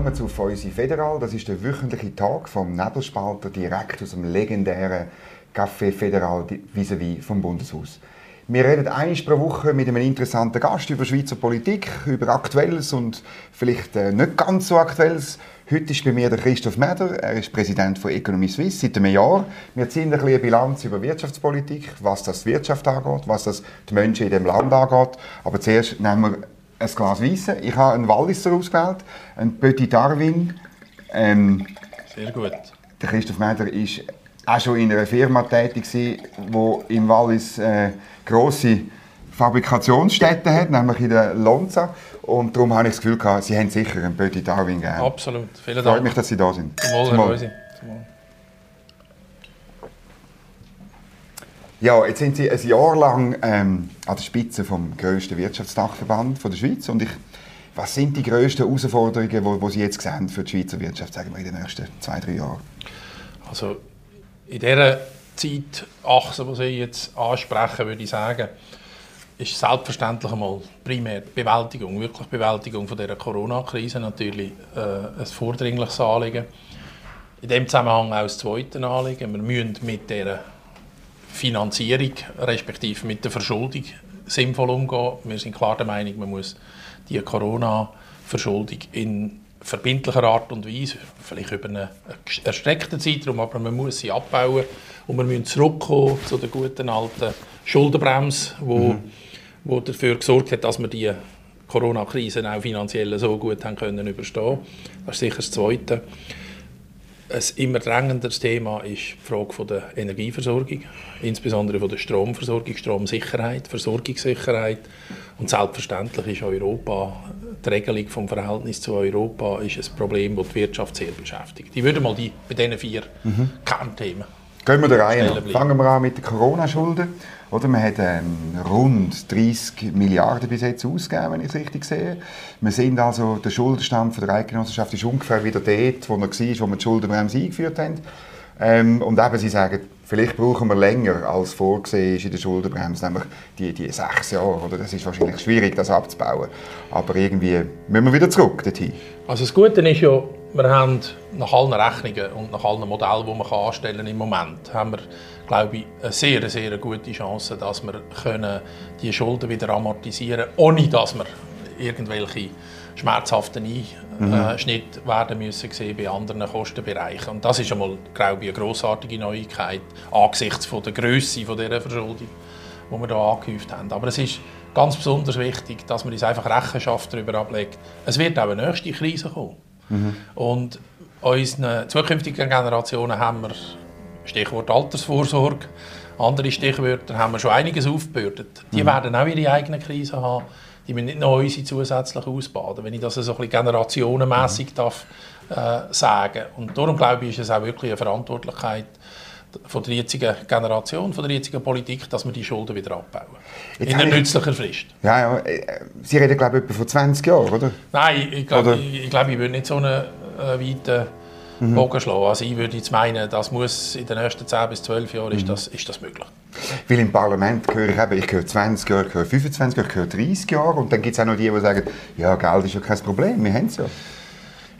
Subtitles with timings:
[0.00, 1.20] willkommen zu Feusi Federal.
[1.20, 5.08] Das ist der wöchentliche Tag vom Nebelspalter direkt aus dem legendären
[5.54, 8.00] Café Federal vis-à-vis vom Bundeshaus.
[8.48, 13.22] Wir reden einmal pro Woche mit einem interessanten Gast über Schweizer Politik, über Aktuelles und
[13.52, 15.38] vielleicht äh, nicht ganz so Aktuelles.
[15.70, 17.22] Heute ist bei mir der Christoph Meder.
[17.22, 19.44] Er ist Präsident von Economy Suisse seit einem Jahr.
[19.74, 23.92] Wir ziehen ein eine Bilanz über Wirtschaftspolitik, was das die Wirtschaft angeht, was das die
[23.92, 25.18] Menschen in dem Land angeht.
[25.44, 26.38] Aber zuerst nehmen wir
[26.80, 27.56] ein Glas Weisse.
[27.60, 28.98] Ich habe einen Walliser ausgewählt,
[29.36, 30.54] einen Petit Darwin.
[31.12, 31.66] Ähm,
[32.14, 32.52] Sehr gut.
[33.00, 34.02] Der Christoph Meder ist
[34.46, 36.18] auch schon in einer Firma tätig die
[36.88, 37.90] im Wallis äh,
[38.24, 38.80] grosse
[39.32, 41.94] Fabrikationsstätten hat, nämlich in der Lonza.
[42.22, 45.00] Und darum habe ich das Gefühl, gehabt, Sie haben sicher einen Petit Darwin gegeben.
[45.00, 45.48] Absolut.
[45.58, 45.96] Vielen Dank.
[45.96, 46.78] Freut mich, dass Sie da sind.
[46.80, 48.06] Zum Wohl, Zum Wohl.
[51.82, 56.52] Ja, jetzt sind Sie ein Jahr lang ähm, an der Spitze vom grössten Wirtschaftsdachverband der
[56.52, 57.08] Schweiz und ich,
[57.74, 61.38] was sind die grössten Herausforderungen, die Sie jetzt sehen für die Schweizer Wirtschaft, sagen wir
[61.38, 62.60] in den nächsten zwei, drei Jahren?
[63.48, 63.78] Also
[64.46, 65.00] in dieser
[65.34, 68.48] Zeitachse, die Sie jetzt ansprechen, würde ich sagen,
[69.38, 75.98] ist selbstverständlich einmal primär die Bewältigung, wirklich Bewältigung von dieser Corona-Krise natürlich äh, ein vordringliches
[75.98, 76.44] Anliegen.
[77.40, 79.32] In dem Zusammenhang auch das zweite Anliegen.
[79.32, 80.40] Wir müssen mit dieser
[81.32, 83.84] Finanzierung respektive mit der Verschuldung
[84.26, 85.14] sinnvoll umgehen.
[85.24, 86.56] Wir sind klar der Meinung, man muss
[87.08, 91.88] die Corona-Verschuldung in verbindlicher Art und Weise, vielleicht über einen
[92.44, 94.64] erstreckten Zeitraum, aber man muss sie abbauen
[95.06, 97.34] und wir müssen zurückkommen zu der guten alten
[97.64, 99.10] Schuldenbremse, wo, mhm.
[99.64, 101.12] wo dafür gesorgt hat, dass wir die
[101.68, 104.58] Corona-Krise auch finanziell so gut haben können überstehen.
[105.06, 106.02] Das ist sicher das Zweite.
[107.32, 110.82] Ein immer drängenderes Thema ist die Frage von der Energieversorgung,
[111.22, 114.80] insbesondere von der Stromversorgung, Stromsicherheit, Versorgungssicherheit.
[115.38, 117.30] Und selbstverständlich ist Europa,
[117.64, 121.70] die Regelung vom Verhältnis zu Europa ist ein Problem, das die Wirtschaft sehr beschäftigt.
[121.74, 123.50] Ich würde mal die, bei diesen vier mhm.
[123.64, 124.24] Kernthemen
[124.70, 127.14] Gehen wir der Reihe Fangen wir an mit den Corona-Schulden.
[127.50, 132.18] Oder, man hat ähm, rund 30 Milliarden bis jetzt ausgegeben, wenn ich es richtig sehe.
[132.60, 136.66] Wir sind also, der Schuldenstand der Eidgenossenschaft ist ungefähr wieder dort, wo er war, wo
[136.68, 137.94] wir die Schuldenbremse eingeführt haben.
[138.60, 143.06] Ähm, und eben, Sie sagen, vielleicht brauchen wir länger als vorgesehen ist in der Schuldenbremse,
[143.06, 143.24] nämlich
[143.58, 144.66] die, die sechs Jahre.
[144.66, 144.78] Oder?
[144.78, 146.48] Das ist wahrscheinlich schwierig, das abzubauen.
[146.92, 148.92] Aber irgendwie müssen wir wieder zurück dorthin.
[149.26, 150.22] Also das Gute ist ja,
[150.52, 151.00] wir haben
[151.32, 154.98] nach allen Rechnungen und nach allen Modellen, die man anstellen kann im Moment, haben wir,
[155.46, 158.60] glaube ich, eine sehr, sehr gute Chance, dass wir können
[159.00, 161.26] die Schulden wieder amortisieren können, ohne dass wir
[161.78, 162.50] irgendwelche
[162.96, 163.64] schmerzhaften
[164.20, 165.06] Einschnitte mhm.
[165.08, 167.30] werden müssen sehen bei anderen Kostenbereichen.
[167.30, 169.80] Und das ist einmal, glaube ich, eine grossartige Neuigkeit
[170.10, 173.90] angesichts von der Größe dieser Verschuldung, die wir hier angehäuft haben.
[173.92, 174.40] Aber es ist
[174.74, 177.78] ganz besonders wichtig, dass man uns einfach Rechenschaft darüber ablegt.
[178.04, 179.69] Es wird auch eine nächste Krise kommen.
[179.90, 180.16] Mhm.
[180.34, 180.78] Und
[181.20, 183.50] unseren zukünftigen Generationen haben wir,
[184.24, 185.66] Stichwort Altersvorsorge,
[186.18, 188.64] andere Stichwörter, haben wir schon einiges aufgebürdet.
[188.72, 188.86] Die mhm.
[188.86, 190.44] werden auch ihre eigene Krise haben.
[190.86, 194.74] Die müssen nicht noch unsere zusätzlich ausbaden, wenn ich das so ein bisschen generationenmässig mhm.
[194.74, 195.06] darf,
[195.50, 198.86] äh, sagen Und darum glaube ich, ist es auch wirklich eine Verantwortlichkeit,
[199.66, 203.36] von der jetzigen Generation, von der jetzigen Politik, dass wir die Schulden wieder abbauen.
[203.78, 204.86] Jetzt in einer nützlicher Frist.
[205.02, 207.70] Ja, ja, äh, Sie reden, glaube ich, etwa von 20 Jahren, oder?
[207.92, 210.04] Nein, ich glaube, ich, ich, glaub, ich würde nicht so einen
[210.38, 211.06] äh, weiten
[211.60, 211.74] mhm.
[211.74, 212.24] Bogen schlagen.
[212.24, 215.38] Also ich würde jetzt meinen, das muss in den nächsten 10 bis 12 Jahren mhm.
[215.38, 216.26] ist, das, ist das möglich.
[216.88, 219.94] Weil im Parlament höre ich eben, ich höre 20 Jahre, ich höre 25 Jahre, ich
[219.94, 221.82] höre 30 Jahre und dann gibt es auch noch die, die sagen,
[222.16, 223.84] ja, Geld ist ja kein Problem, wir haben es ja.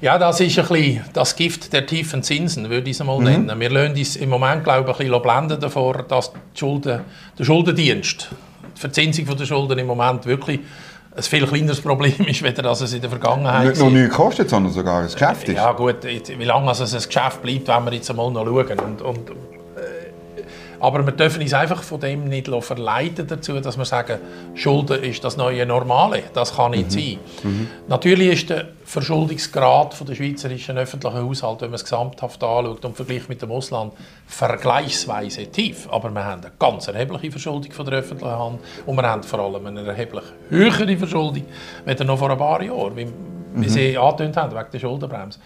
[0.00, 3.24] Ja, das ist ein bisschen das Gift der tiefen Zinsen, würde ich es mal mhm.
[3.24, 3.60] nennen.
[3.60, 7.00] Wir lassen uns im Moment, glaube ich, ein bisschen blenden davor, dass Schulden,
[7.38, 8.30] der Schuldendienst,
[8.76, 10.60] die Verzinsung der Schulden im Moment wirklich
[11.14, 14.48] ein viel kleineres Problem ist, als dass es in der Vergangenheit Nicht nur nichts kostet,
[14.48, 15.56] sondern sogar ein Geschäft ist.
[15.56, 18.78] Ja gut, wie lange es ein Geschäft bleibt, werden wir jetzt einmal noch schauen.
[18.78, 19.30] Und, und
[20.80, 24.18] aber wir dürfen uns einfach von dem nicht verleiten dazu, dass wir sagen,
[24.54, 26.22] Schulden ist das neue Normale.
[26.32, 26.90] Das kann nicht mhm.
[26.90, 27.18] sein.
[27.42, 27.68] Mhm.
[27.86, 33.28] Natürlich ist der Verschuldungsgrad der schweizerischen öffentlichen Haushalt, wenn man es gesamthaft anschaut und vergleicht
[33.28, 33.92] mit dem Ausland,
[34.26, 35.86] vergleichsweise tief.
[35.90, 39.38] Aber wir haben eine ganz erhebliche Verschuldung von der öffentlichen Hand und wir haben vor
[39.38, 41.44] allem eine erheblich höhere Verschuldung
[41.84, 43.68] als noch vor ein paar Jahren, wie, mhm.
[43.68, 45.38] Sie angetönt haben, wegen der Schuldenbremse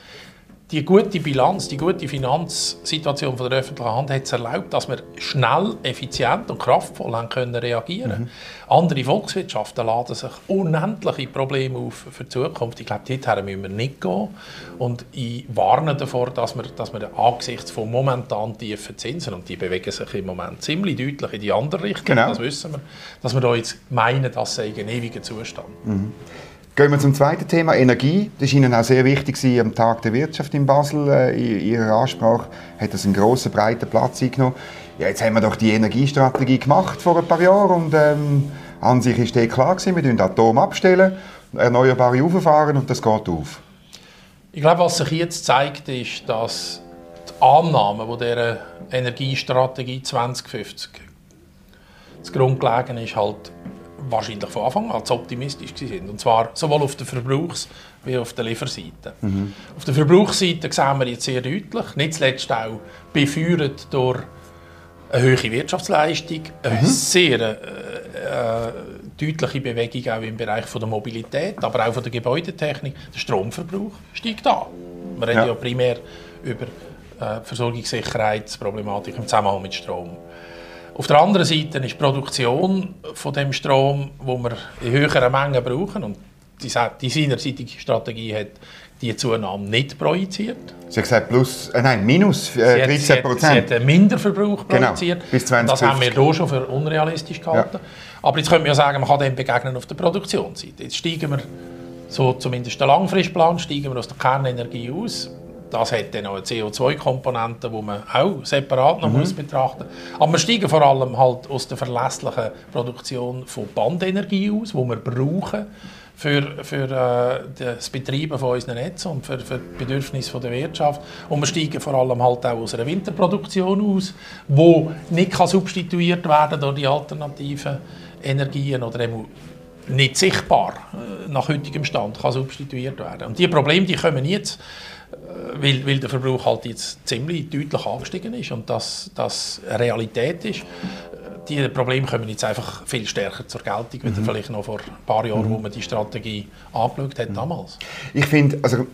[0.70, 5.02] die gute Bilanz, die gute Finanzsituation von der öffentlichen Hand hat es erlaubt, dass wir
[5.18, 8.28] schnell, effizient und kraftvoll haben können reagieren mhm.
[8.68, 12.80] Andere Volkswirtschaften laden sich unendliche Probleme auf für die Zukunft.
[12.80, 14.28] Ich glaube, dorthin müssen wir nicht gehen.
[14.78, 19.56] Und ich warne davor, dass wir, dass wir angesichts von momentan tiefen Zinsen, und die
[19.56, 22.30] bewegen sich im Moment ziemlich deutlich in die andere Richtung, genau.
[22.30, 22.80] das wissen wir,
[23.20, 25.68] dass wir da jetzt meinen, das sei ein ewiger Zustand.
[25.84, 26.12] Mhm.
[26.76, 28.32] Gehen wir zum zweiten Thema, Energie.
[28.40, 31.08] Das war Ihnen auch sehr wichtig am Tag der Wirtschaft in Basel.
[31.08, 32.48] Äh, in Ihrer Ansprache
[32.80, 34.56] hat das einen grossen, breiten Platz eingenommen.
[34.98, 38.50] Ja, jetzt haben wir doch die Energiestrategie gemacht vor ein paar Jahren und ähm,
[38.80, 41.12] an sich ist eh klar gewesen, wir stellen Atom abstellen,
[41.56, 43.60] erneuerbare auffahren und das geht auf.
[44.50, 46.82] Ich glaube, was sich jetzt zeigt, ist, dass
[47.28, 48.58] die Annahmen, die dieser
[48.90, 50.90] Energiestrategie 2050
[52.22, 53.52] zugrunde gelegen ist, halt
[54.08, 56.08] wahrscheinlich von Anfang an zu optimistisch sind.
[56.08, 57.68] Und zwar sowohl auf der Verbrauchs-
[58.04, 59.14] wie auf der Lieferseite.
[59.20, 59.52] Mhm.
[59.76, 62.80] Auf der Verbrauchsseite sehen wir jetzt sehr deutlich, nicht zuletzt auch
[63.12, 64.20] befeuert durch
[65.10, 66.86] eine hohe Wirtschaftsleistung, eine mhm.
[66.86, 68.72] sehr äh, äh,
[69.16, 72.94] deutliche Bewegung auch im Bereich von der Mobilität, aber auch von der Gebäudetechnik.
[73.12, 74.66] Der Stromverbrauch steigt an.
[75.18, 75.98] Wir reden ja, ja primär
[76.42, 76.66] über
[77.20, 80.16] äh, Versorgungssicherheitsproblematik im Zusammenhang mit Strom.
[80.96, 85.62] Auf der anderen Seite ist die Produktion von dem Strom, wo wir in höheren Mengen
[85.62, 86.16] brauchen, und
[86.62, 86.70] die,
[87.00, 88.48] die seinerseitige Strategie hat
[89.00, 90.56] die Zunahme nicht projiziert.
[90.88, 93.52] Sie hat gesagt, plus, äh, nein, minus äh, 13 Prozent.
[93.52, 95.28] Sie, hat, einen Minderverbrauch genau, projiziert.
[95.30, 95.66] Bis 2050.
[95.66, 97.78] Das haben wir hier schon für unrealistisch gehalten.
[97.78, 97.80] Ja.
[98.22, 100.84] Aber jetzt könnte man ja sagen, man kann dem begegnen auf der Produktionsseite.
[100.84, 101.40] Jetzt steigen wir,
[102.08, 105.28] so zumindest der Langfristplan, steigen wir aus der Kernenergie aus.
[105.74, 109.18] Das hat dann auch eine CO2-Komponente, die man auch separat noch mhm.
[109.18, 110.20] muss betrachten muss.
[110.20, 114.96] Aber wir steigen vor allem halt aus der verlässlichen Produktion von Bandenergie aus, die wir
[114.96, 115.66] brauchen
[116.14, 121.02] für, für äh, das Betreiben von unseren Netzen und für, für die Bedürfnisse der Wirtschaft.
[121.28, 124.14] Und wir steigen vor allem halt auch aus einer Winterproduktion aus,
[124.46, 127.78] die nicht kann substituiert werden durch die alternativen
[128.22, 129.08] Energien oder
[129.88, 133.26] nicht sichtbar äh, nach heutigem Stand kann substituiert werden.
[133.26, 134.60] Und diese Probleme die kommen jetzt,
[135.60, 140.62] weil, weil der Verbrauch halt jetzt ziemlich deutlich angestiegen ist und das, das Realität ist
[141.48, 144.08] die Probleme kommen jetzt einfach viel stärker zur Geltung, mhm.
[144.08, 145.50] als vielleicht noch vor ein paar Jahren, mhm.
[145.50, 147.34] wo man die Strategie angeschaut hat mhm.
[147.34, 147.78] damals.
[148.12, 148.86] Ich finde, also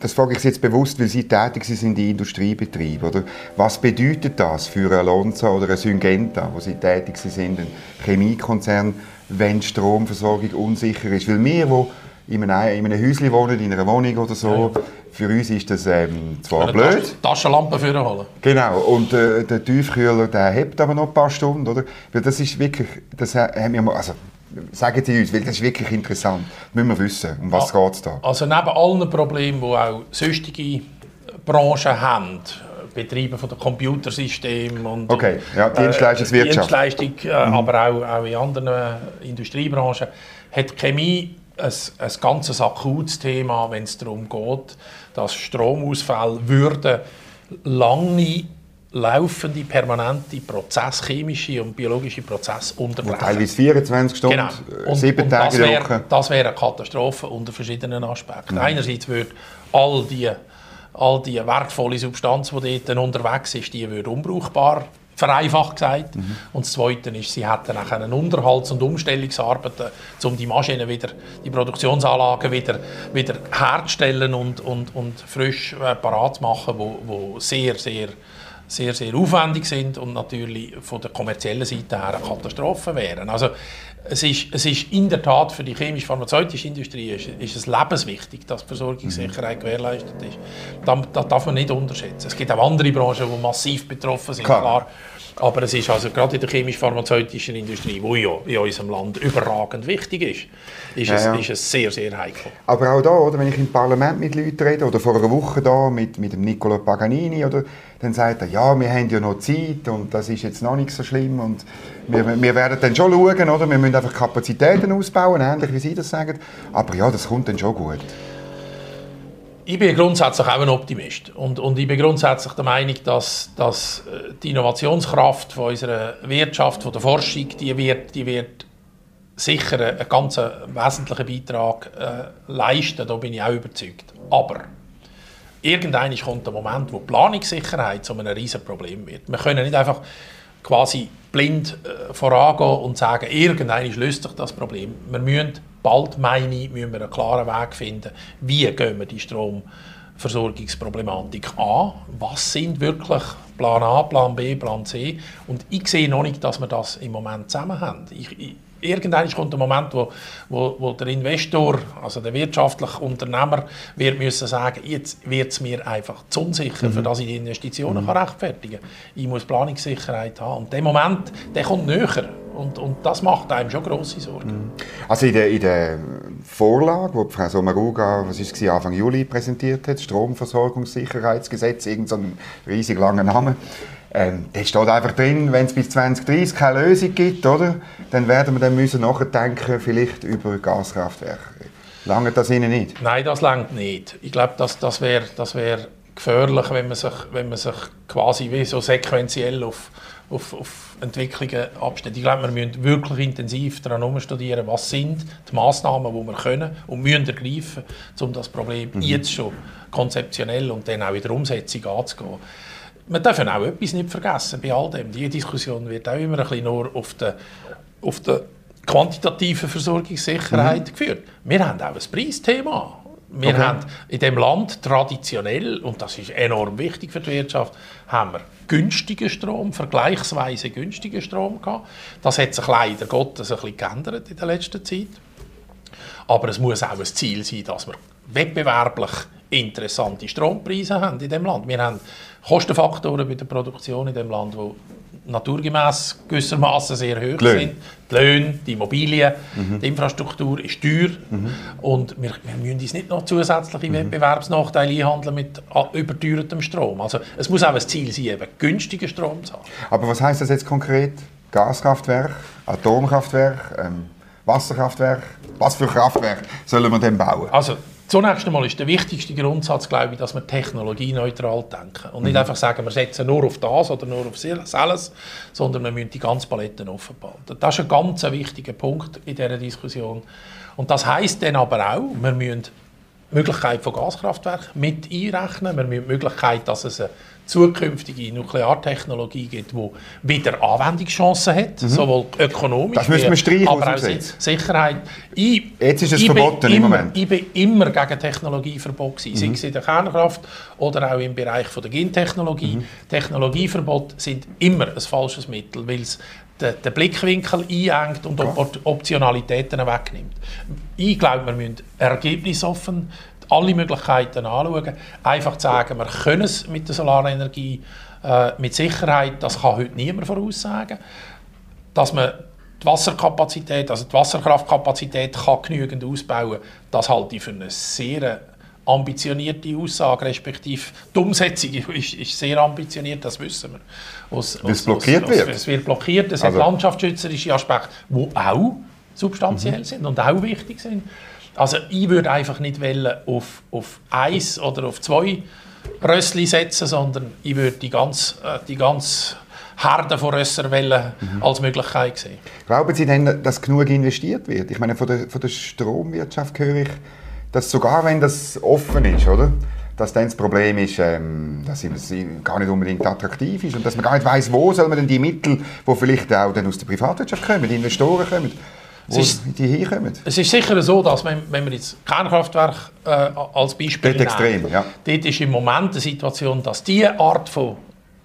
[0.00, 3.06] das frage ich jetzt bewusst, weil Sie tätig sind in den Industriebetrieben.
[3.06, 3.22] Oder?
[3.56, 7.66] Was bedeutet das für ein Lonza oder ein Syngenta, wo Sie tätig sind, ein
[8.04, 8.94] Chemiekonzern,
[9.28, 11.28] wenn die Stromversorgung unsicher ist?
[11.28, 11.90] Weil wir, wo
[12.28, 14.82] in einem, in einem Häuschen wohnen, in einer Wohnung oder so, ja.
[15.12, 17.02] Für uns ist das ähm, zwar eine blöd.
[17.02, 18.26] Tasch Taschenlampe für holen.
[18.40, 21.84] Genau, und äh, der Tiefkühler, der hebt aber noch ein paar Stunden, oder?
[22.12, 24.14] Weil das ist wirklich, das haben wir mal, also
[24.72, 26.44] sagen Sie uns, weil das ist wirklich interessant.
[26.72, 28.18] Müssen wir wissen, um was ja, geht es da?
[28.22, 30.82] Also neben allen Problemen, die auch sonstige
[31.44, 32.40] Branchen haben,
[32.94, 35.38] Betriebe von der Computersystem und okay.
[35.56, 37.54] ja, Dienstleistungswirtschaft, äh, Dienstleistung, äh, mhm.
[37.54, 40.08] aber auch, auch in anderen Industriebranchen,
[40.52, 44.76] hat Chemie ein, ein ganz akutes Thema, wenn es darum geht,
[45.14, 47.00] dass Stromausfälle würden
[47.64, 48.44] lange
[48.92, 53.20] laufende, permanente Prozesse, chemische und biologische Prozesse unterbrechen.
[53.20, 54.90] Teilweise 24 Stunden, genau.
[54.90, 58.56] und, sieben und Tage das wäre, das wäre eine Katastrophe unter verschiedenen Aspekten.
[58.56, 58.60] Mhm.
[58.60, 59.30] Einerseits würde
[59.72, 60.28] all die,
[60.94, 64.86] all die wertvolle Substanz, die dort unterwegs ist, die würde unbrauchbar
[65.20, 66.16] vereinfacht gesagt.
[66.16, 66.36] Mhm.
[66.52, 69.86] Und das Zweite ist, sie hätten dann Unterhalts- und Umstellungsarbeiten,
[70.24, 71.10] um die Maschinen wieder,
[71.44, 72.80] die Produktionsanlagen wieder,
[73.12, 78.08] wieder herzustellen und, und, und frisch äh, parat zu machen, wo, wo sehr, sehr
[78.66, 83.28] sehr, sehr aufwendig sind und natürlich von der kommerziellen Seite her eine Katastrophe wären.
[83.28, 83.48] Also
[84.04, 88.46] es ist, es ist in der Tat für die chemisch-pharmazeutische Industrie ist, ist es lebenswichtig,
[88.46, 89.62] dass die Versorgungssicherheit mhm.
[89.62, 90.38] gewährleistet ist.
[90.84, 92.26] Das, das darf man nicht unterschätzen.
[92.26, 94.60] Es gibt auch andere Branchen, die massiv betroffen sind, klar.
[94.60, 94.86] klar.
[95.40, 99.86] Aber es ist also gerade in der chemisch-pharmazeutischen Industrie, die ja in unserem Land überragend
[99.86, 100.40] wichtig ist,
[100.94, 101.34] ist, ja, es, ja.
[101.34, 102.52] ist es sehr, sehr heikel.
[102.66, 105.62] Aber auch da, oder, wenn ich im Parlament mit Leuten rede, oder vor einer Woche
[105.62, 107.64] da mit, mit dem Niccolo Paganini, oder,
[108.00, 110.90] dann sagt er, ja, wir haben ja noch Zeit und das ist jetzt noch nicht
[110.90, 111.64] so schlimm und
[112.08, 113.70] wir, wir werden dann schon schauen, oder?
[113.70, 116.38] wir müssen einfach Kapazitäten ausbauen, ähnlich wie Sie das sagen,
[116.72, 117.98] aber ja, das kommt dann schon gut.
[119.64, 124.00] Ich bin grundsätzlich auch ein Optimist und, und ich bin grundsätzlich der Meinung, dass, dass
[124.06, 128.66] äh, die Innovationskraft von unserer Wirtschaft, von der Forschung, die wird, die wird
[129.36, 134.12] sicher einen ganz wesentlichen Beitrag äh, leisten, da bin ich auch überzeugt.
[134.30, 134.64] Aber
[135.62, 139.28] irgendwann kommt der Moment, wo Planungssicherheit zu einem riesen Problem wird.
[139.28, 140.00] Wir können nicht einfach
[140.62, 144.94] quasi blind äh, vorangehen und sagen, irgendwann löst sich das Problem.
[145.10, 148.10] Wir müssen bald, meine ich, müssen wir einen klaren Weg finden,
[148.40, 153.22] wie gehen wir die Stromversorgungsproblematik an, was sind wirklich
[153.56, 157.12] Plan A, Plan B, Plan C und ich sehe noch nicht, dass wir das im
[157.12, 158.04] Moment zusammen haben.
[158.10, 160.10] Ich, ich, irgendwann kommt der Moment, wo,
[160.48, 163.64] wo, wo, der Investor, also der wirtschaftliche Unternehmer,
[163.96, 166.92] wird müssen sagen, jetzt wird es mir einfach zu unsicher, mhm.
[166.92, 168.06] für dass ich die Investitionen mhm.
[168.06, 168.90] kann rechtfertigen kann.
[169.14, 170.64] Ich muss Planungssicherheit haben.
[170.64, 172.30] Und der Moment, der kommt näher.
[172.54, 174.48] Und, und das macht einem schon grosse Sorgen.
[174.48, 174.70] Mhm.
[175.08, 175.98] Also in der, in der
[176.44, 182.98] Vorlage, die Frau Sommaruga, was ist es, Anfang Juli präsentiert hat, Stromversorgungssicherheitsgesetz, irgendein so riesig
[182.98, 183.56] langer Name.
[184.12, 187.76] Ähm, da steht einfach drin, wenn es bis 2030 keine Lösung gibt, oder,
[188.10, 191.38] dann werden wir dann müssen nachdenken, vielleicht über Gaskraftwerke.
[192.06, 193.00] Lange das Ihnen nicht?
[193.02, 194.16] Nein, das langt nicht.
[194.22, 197.74] Ich glaube, das, das wäre das wär gefährlich, wenn man, sich, wenn man sich
[198.08, 199.90] quasi wie so sequenziell auf,
[200.28, 202.16] auf, auf Entwicklungen abstellt.
[202.16, 206.76] Ich glaube, wir müssen wirklich intensiv daran studieren, was sind die Massnahmen, die wir können
[206.86, 207.84] und müssen ergreifen,
[208.20, 209.02] um das Problem mhm.
[209.02, 209.52] jetzt schon
[209.90, 212.38] konzeptionell und dann auch in der Umsetzung anzugehen
[213.10, 215.10] man darf auch etwas nicht vergessen bei all dem.
[215.10, 217.36] Die Diskussion wird auch immer ein bisschen nur auf der,
[218.02, 218.42] auf der
[218.86, 220.90] quantitativen Versorgungssicherheit mhm.
[220.92, 221.28] geführt.
[221.44, 222.96] Wir haben auch ein Preisthema.
[223.32, 223.58] Wir okay.
[223.58, 227.74] haben in dem Land traditionell, und das ist enorm wichtig für die Wirtschaft,
[228.08, 231.88] haben wir günstigen Strom, vergleichsweise günstigen Strom gehabt.
[232.22, 235.08] Das hat sich leider Gottes ein bisschen geändert in der letzten Zeit.
[236.26, 237.94] Aber es muss auch ein Ziel sein, dass wir
[238.32, 239.10] wettbewerblich
[239.50, 241.66] interessante Strompreise haben in dem Land.
[241.66, 242.00] Wir haben
[242.46, 247.72] Kostenfaktoren bei der Produktion in dem Land, die naturgemäß gewissermaßen sehr hoch die sind.
[248.10, 249.80] Die Löhne, die Immobilien, mhm.
[249.80, 251.50] die Infrastruktur ist teuer mhm.
[251.82, 253.94] und wir, wir müssen uns nicht noch zusätzliche mhm.
[253.94, 257.00] Wettbewerbsnachteile einhandeln mit überteuertem Strom.
[257.00, 259.62] Also es muss auch ein Ziel sein, eben günstigen Strom zu haben.
[259.90, 261.12] Aber was heißt das jetzt konkret?
[261.50, 262.30] Gaskraftwerk,
[262.66, 264.06] Atomkraftwerk, ähm,
[264.44, 265.22] Wasserkraftwerk?
[265.58, 267.48] Was für Kraftwerk sollen wir denn bauen?
[267.50, 267.76] Also
[268.10, 272.10] Zunächst einmal ist der wichtigste Grundsatz, glaube ich, dass wir technologieneutral denken.
[272.12, 272.38] Und nicht mhm.
[272.38, 274.34] einfach sagen, wir setzen nur auf das oder nur auf
[274.74, 275.12] alles,
[275.52, 277.56] sondern wir müssen die ganze Palette offen behalten.
[277.60, 280.22] Das ist ein ganz wichtiger Punkt in dieser Diskussion.
[280.74, 282.64] Und das heißt dann aber auch, wir müssen
[283.30, 285.76] Möglichkeit von Gaskraftwerken mit einrechnen.
[285.76, 287.10] Wir müssen die Möglichkeit, dass es eine
[287.50, 289.90] zukünftige Nukleartechnologie gibt, die
[290.22, 291.88] wieder Anwendungschancen hat, mhm.
[291.88, 294.96] sowohl ökonomisch das müssen wir streichen, aber auch Sicherheit.
[295.34, 297.16] Ich, Jetzt ist es verboten im Moment.
[297.16, 299.54] Ich bin immer gegen Technologieverbot gewesen, mhm.
[299.54, 300.40] sei es in der Kernkraft
[300.78, 302.76] oder auch im Bereich von der Gentechnologie.
[302.76, 302.84] Mhm.
[303.08, 306.20] Technologieverbot sind immer ein falsches Mittel, weil es
[306.60, 308.40] den, Blickwinkel einengt und
[308.84, 310.34] Optionalitäten wegnimmt.
[310.96, 313.10] Ich glaube, wir müssen ergebnisoffen
[313.50, 314.96] alle Möglichkeiten anschauen.
[315.22, 317.82] Einfach zu sagen, wir können es mit der Solarenergie
[318.22, 320.98] äh, mit Sicherheit, das kann heute niemand voraussagen.
[321.92, 322.32] Dass man
[322.80, 328.40] die Wasserkapazität, also die Wasserkraftkapazität kann genügend ausbauen, das halte ich für eine sehr
[328.86, 330.82] ambitionierte Aussage, respektive
[331.14, 333.80] die Umsetzung ist, ist sehr ambitioniert, das wissen wir.
[334.30, 335.48] Aus, aus, blockiert aus, wird.
[335.48, 336.58] Es wird blockiert, es also.
[336.58, 338.76] hat landschaftsschützerische Aspekte, die auch
[339.14, 339.84] substanziell mhm.
[339.84, 341.02] sind und auch wichtig sind.
[341.56, 345.42] Also ich würde einfach nicht wollen auf, auf eins oder auf zwei
[346.02, 349.36] Rössli setzen, sondern ich würde die ganz, äh, die ganz
[349.76, 351.42] Herde von Rösserwellen mhm.
[351.42, 352.38] als Möglichkeit sehen.
[352.66, 354.70] Glauben Sie denn, dass genug investiert wird?
[354.70, 356.88] Ich meine, von der, von der Stromwirtschaft höre ich,
[357.50, 359.52] dass sogar wenn das offen ist, oder?
[360.00, 363.94] Dass dann das Problem ist, ähm, dass es gar nicht unbedingt attraktiv ist und dass
[363.96, 366.78] man gar nicht weiß, wo soll man denn die Mittel, die vielleicht auch dann aus
[366.78, 368.52] der Privatwirtschaft kommen, die Investoren kommen,
[369.08, 370.12] wo ist, die hinkommen?
[370.24, 374.68] Es ist sicher so, dass wenn, wenn wir jetzt Kernkraftwerk äh, als Beispiel nehmen, extrem,
[374.68, 374.84] ja.
[375.04, 377.76] dort ist im Moment die Situation, dass diese Art von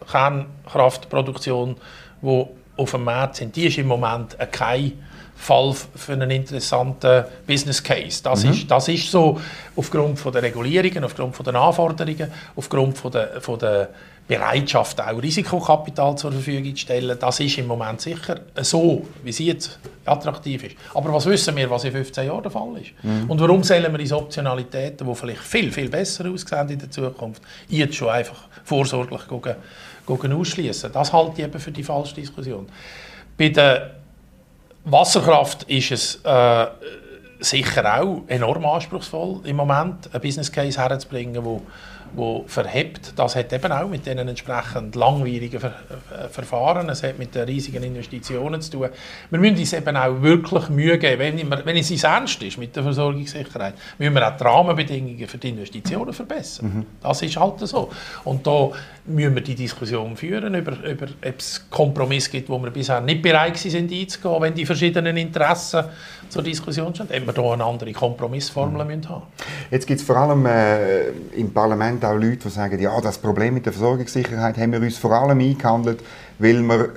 [0.09, 1.75] Kernkraftproduktion,
[2.21, 2.45] die
[2.77, 4.93] auf dem Markt sind, die ist im Moment kein
[5.35, 8.23] Fall für einen interessanten Business Case.
[8.23, 8.51] Das, mhm.
[8.51, 9.39] ist, das ist so
[9.75, 13.89] aufgrund von der Regulierungen, aufgrund von den Anforderungen, aufgrund von der, von der
[14.27, 19.45] Bereitschaft, auch Risikokapital zur Verfügung zu stellen, das ist im Moment sicher so, wie sie
[19.45, 20.75] jetzt attraktiv ist.
[20.95, 22.91] Aber was wissen wir, was in 15 Jahren der Fall ist?
[23.03, 23.29] Mhm.
[23.29, 27.43] Und warum sollen wir diese Optionalitäten, die vielleicht viel, viel besser aussehen in der Zukunft,
[27.67, 29.55] jetzt schon einfach vorsorglich gucken,
[30.07, 30.91] gucken ausschließen?
[30.91, 32.67] Das halte ich eben für die falsche Diskussion.
[33.37, 33.91] Bei der
[34.85, 36.67] Wasserkraft ist es äh,
[37.39, 41.61] sicher auch enorm anspruchsvoll im Moment, einen Business Case herzubringen, wo
[42.13, 43.13] wo verhebt.
[43.15, 45.73] Das hat eben auch mit diesen entsprechend langwierigen Ver
[46.11, 48.89] äh, Verfahren, es hat mit den riesigen Investitionen zu tun.
[49.29, 52.57] Wir müssen uns eben auch wirklich Mühe geben, wenn, wir, wenn es uns ernst ist
[52.57, 56.73] mit der Versorgungssicherheit, müssen wir auch die Rahmenbedingungen für die Investitionen verbessern.
[56.73, 56.85] Mhm.
[57.01, 57.91] Das ist halt so.
[58.23, 58.71] Und da
[59.05, 63.21] müssen wir die Diskussion führen, über, über ob es Kompromiss gibt, wo wir bisher nicht
[63.21, 65.85] bereit sind einzugehen, wenn die verschiedenen Interessen
[66.29, 68.87] zur Diskussion stehen, ob wir da eine andere Kompromissformel mhm.
[68.87, 69.23] müssen haben.
[69.71, 73.53] Jetzt gibt es vor allem äh, im Parlament auch Leute, die sagen, ja, das Problem
[73.53, 76.01] mit der Versorgungssicherheit haben wir uns vor allem eingehandelt,
[76.39, 76.89] weil wir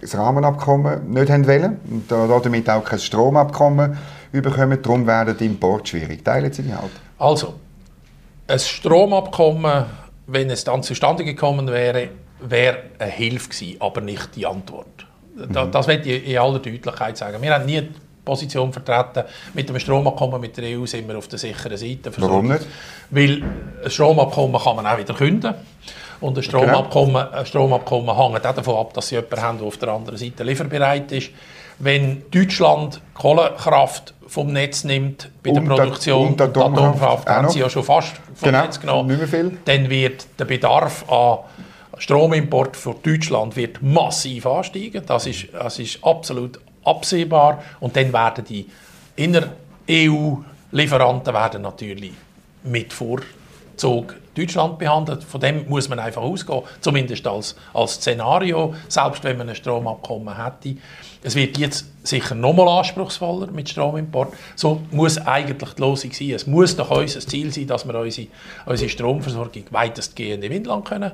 [0.00, 3.96] das Rahmenabkommen nicht haben wollen und damit auch kein Stromabkommen
[4.32, 4.82] bekommen.
[4.82, 6.24] Darum werden die Import schwierig.
[6.24, 6.90] Teilen Sie die halt?
[7.18, 7.54] Also,
[8.48, 9.86] ein Stromabkommen,
[10.26, 12.08] wenn es dann zustande gekommen wäre,
[12.40, 15.06] wäre eine Hilfe gewesen, aber nicht die Antwort.
[15.36, 15.70] Das, mhm.
[15.70, 17.42] das möchte ich in aller Deutlichkeit sagen.
[17.42, 17.88] Wir haben nie
[18.26, 19.24] Position vertreten.
[19.54, 22.10] Mit dem Stromabkommen mit der EU sind wir auf der sicheren Seite.
[22.18, 22.66] Warum nicht?
[23.08, 23.42] Weil
[23.82, 25.54] ein Stromabkommen kann man auch wieder künden.
[26.20, 26.62] Und ein genau.
[26.62, 30.18] Stromabkommen, ein Stromabkommen hängt auch davon ab, dass sie jemanden haben, der auf der anderen
[30.18, 31.30] Seite lieferbereit ist.
[31.78, 37.70] Wenn Deutschland Kohlekraft vom Netz nimmt bei der Produktion und, und Atomkraft, haben sie ja
[37.70, 41.40] schon fast vom genau, Netz genommen, dann wird der Bedarf an
[41.98, 45.02] Stromimport für Deutschland wird massiv ansteigen.
[45.06, 47.64] Das ist, das ist absolut absehbar.
[47.80, 48.70] Und dann werden die
[49.16, 52.12] Inner-EU-Lieferanten natürlich
[52.62, 55.24] mit Vorzug Deutschland behandelt.
[55.24, 60.36] Von dem muss man einfach ausgehen, zumindest als, als Szenario, selbst wenn man ein Stromabkommen
[60.36, 60.76] hätte.
[61.22, 64.34] Es wird jetzt sicher nochmal anspruchsvoller mit Stromimport.
[64.54, 66.30] So muss eigentlich die Lösung sein.
[66.30, 68.28] Es muss doch unser Ziel sein, dass wir unsere,
[68.66, 71.12] unsere Stromversorgung weitestgehend im Inland können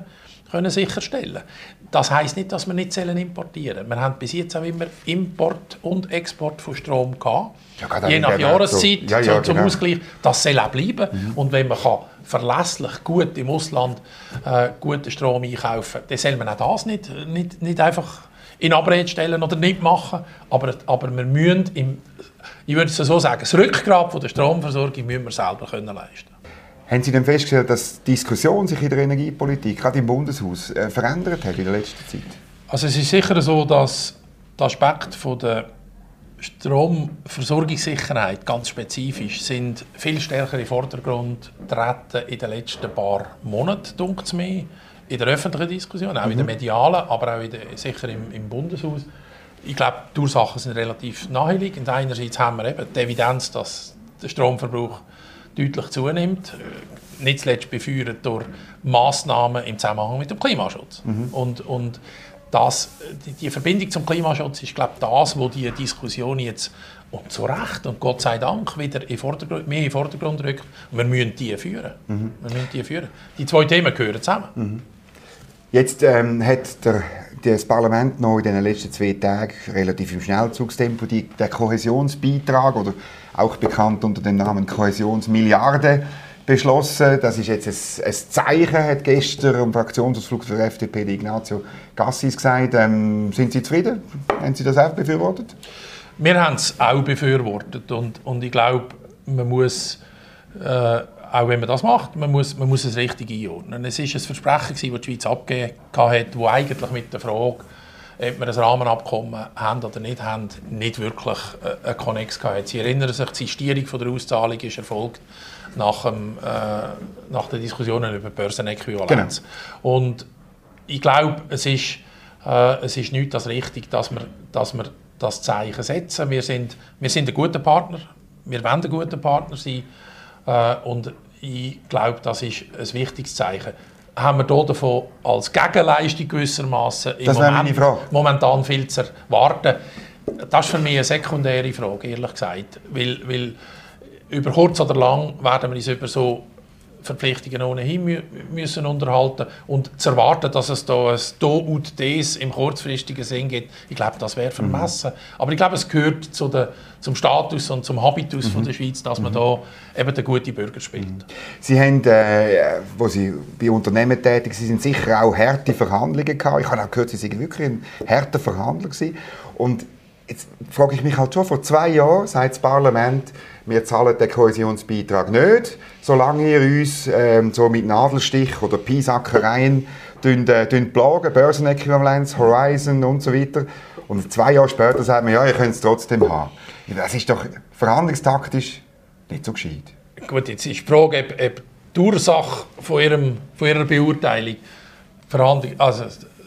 [0.53, 1.41] können sicherstellen
[1.89, 3.89] Das heißt nicht, dass wir nicht importieren sollen.
[3.89, 7.55] Wir haben bis jetzt auch immer Import und Export von Strom gehabt.
[7.81, 9.15] Ja, je nach Jahreszeit so.
[9.15, 9.65] ja, ja, zum, genau.
[9.65, 9.99] Ausgleich.
[10.21, 11.07] Das soll auch bleiben.
[11.11, 11.31] Mhm.
[11.33, 13.99] Und wenn man kann verlässlich gut im Ausland
[14.45, 18.21] äh, guten Strom einkaufen kann, dann soll man auch das nicht, nicht, nicht einfach
[18.59, 20.23] in Abrede stellen oder nicht machen.
[20.51, 22.01] Aber, aber wir müssen, im,
[22.67, 26.32] ich würde es so sagen, das Rückgrat von der Stromversorgung müssen wir selber können leisten
[26.93, 30.89] haben Sie denn festgestellt, dass die Diskussion sich in der Energiepolitik, gerade im Bundeshaus, äh,
[30.89, 32.21] verändert hat in der letzten Zeit?
[32.67, 34.15] Also es ist sicher so, dass
[34.57, 35.65] der Aspekt von der
[36.39, 44.15] Stromversorgungssicherheit ganz spezifisch sind viel stärker in den Vordergrund treten in den letzten paar Monaten,
[44.23, 44.65] es mir,
[45.07, 46.31] in der öffentlichen Diskussion, auch mhm.
[46.31, 46.51] in der mhm.
[46.51, 49.01] medialen, aber auch der, sicher im, im, Bundeshaus.
[49.63, 51.87] Ich glaube, die Ursachen sind relativ naheliegend.
[51.87, 54.99] Einerseits haben wir eben die Evidenz, dass der Stromverbrauch
[55.55, 56.53] deutlich zunimmt.
[57.19, 58.45] Nicht zuletzt befeuert durch
[58.83, 61.01] Massnahmen im Zusammenhang mit dem Klimaschutz.
[61.05, 61.29] Mhm.
[61.31, 61.99] Und, und
[62.51, 62.91] das,
[63.41, 66.71] die, Verbindung zum Klimaschutz ist, glaube ich, das, wo die Diskussion jetzt
[67.09, 70.63] und zu Recht und Gott sei Dank wieder in Vordergrund, mehr in den Vordergrund rückt.
[70.91, 71.93] Und wir müssen die führen.
[72.07, 72.31] Mhm.
[72.41, 73.07] Wir müssen die führen.
[73.37, 74.47] Die zwei Themen gehören zusammen.
[74.55, 74.81] Mhm.
[75.73, 77.01] Jetzt ähm, hat der,
[77.43, 82.93] das Parlament noch in den letzten zwei Tagen relativ im Schnellzugstempo die, den Kohäsionsbeitrag oder
[83.33, 86.05] auch bekannt unter dem Namen Kohäsionsmilliarde
[86.45, 87.17] beschlossen.
[87.19, 91.63] Das ist jetzt ein, ein Zeichen, hat gestern am Fraktionsausflug der FDP die Ignazio
[91.95, 92.75] Gassis gesagt.
[92.75, 94.03] Ähm, sind Sie zufrieden?
[94.29, 95.55] Haben Sie das auch befürwortet?
[96.19, 98.89] Wir haben es auch befürwortet und, und ich glaube,
[99.25, 100.03] man muss
[100.63, 100.99] äh,
[101.33, 103.83] auch wenn man das macht, man muss, man muss es richtig einordnen.
[103.85, 107.63] Es war ein Versprechen, das die Schweiz abgegeben hat, das eigentlich mit der Frage, ob
[108.19, 112.67] wir ein Rahmenabkommen haben oder nicht haben, nicht wirklich äh, einen Konnex hatte.
[112.67, 115.21] Sie erinnern sich, die Sistierung der Auszahlung ist erfolgt
[115.75, 119.41] nach, dem, äh, nach den Diskussionen über Börsenäquivalenz.
[119.41, 119.95] Genau.
[119.95, 120.27] Und
[120.85, 121.97] ich glaube, es ist,
[122.45, 124.85] äh, es ist nicht das richtig, dass wir, dass wir
[125.17, 126.29] das Zeichen setzen.
[126.29, 128.01] Wir sind, wir sind ein guter Partner,
[128.45, 129.81] wir wollen ein guter Partner sein
[130.45, 131.11] äh, und
[131.43, 133.73] ich glaube, das ist ein wichtiges Zeichen.
[134.15, 139.75] Haben wir hier davon als Gegenleistung gewissermaßen im Moment, momentan viel zu erwarten?
[140.49, 142.79] Das ist für mich eine sekundäre Frage, ehrlich gesagt.
[142.91, 143.55] Weil, weil
[144.29, 146.43] über kurz oder lang werden wir uns über so
[147.03, 152.51] Verpflichtungen ohnehin müssen unterhalten und zu erwarten, dass es da ein Do und Des im
[152.51, 155.11] kurzfristigen Sinn gibt, ich glaube, das wäre vermessen.
[155.11, 155.41] Mhm.
[155.41, 156.69] Aber ich glaube, es gehört zu der,
[157.01, 158.51] zum Status und zum Habitus mhm.
[158.51, 159.35] von der Schweiz, dass man mhm.
[159.35, 159.59] da
[159.97, 161.07] eben den guten Bürger spielt.
[161.07, 161.23] Mhm.
[161.59, 166.61] Sie haben, äh, wo Sie bei Unternehmen tätig sind, sicher auch harte Verhandlungen gehabt.
[166.61, 169.17] Ich habe auch gehört, Sie sind wirklich ein harter Verhandler gewesen.
[169.55, 169.85] Und
[170.27, 173.33] jetzt frage ich mich halt schon, vor zwei Jahren sagt das Parlament,
[173.65, 179.87] wir zahlen den Kohäsionsbeitrag nicht, solange ihr uns ähm, so mit Nadelstich oder Piesackereien
[180.23, 183.65] äh, plagen, Börsenäquivalenz, Horizon und so weiter.
[184.07, 186.51] Und zwei Jahre später sagt man, ja, ihr könnt es trotzdem haben.
[186.95, 188.81] Das ist doch verhandlungstaktisch
[189.29, 189.93] nicht so gescheit.
[190.27, 191.63] Gut, jetzt ist die Frage, ob, ob
[191.95, 194.57] die Ursache von, ihrem, von ihrer Beurteilung
[195.29, 196.03] Verhandlung, also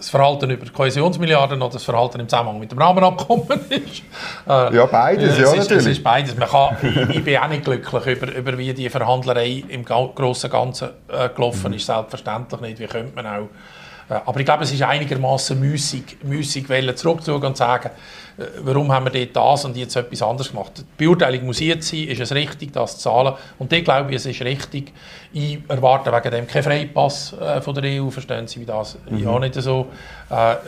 [0.06, 4.02] das Verhalten über Kohäsionsmilliarden oder das Verhalten im Zusammenhang mit dem Rahmenabkommen ist.
[4.48, 5.78] Äh, ja, beides, ja, ist, natürlich.
[5.78, 6.36] Es ist beides.
[6.36, 10.48] Man kann, ich, ich, bin auch nicht glücklich über, über wie die Verhandlerei im Großen
[10.48, 11.76] und Ganzen äh, gelaufen mhm.
[11.76, 11.86] ist.
[11.86, 12.78] Selbstverständlich nicht.
[12.78, 13.48] Wie könnte man auch
[14.08, 16.66] aber ich glaube, es ist einigermaßen müßig, müßig
[16.96, 17.90] zurückzugehen und sagen,
[18.38, 20.72] äh, warum haben wir dort das und jetzt etwas anderes gemacht.
[20.78, 23.34] Die Beurteilung muss jetzt sein, ist es richtig, das zu zahlen.
[23.58, 24.92] Und ich glaube ich, es ist richtig.
[25.32, 28.96] Ich erwarte wegen dem keinen Freipass äh, von der EU, verstehen Sie wie das?
[29.10, 29.18] Mhm.
[29.18, 29.86] Ja, nicht so.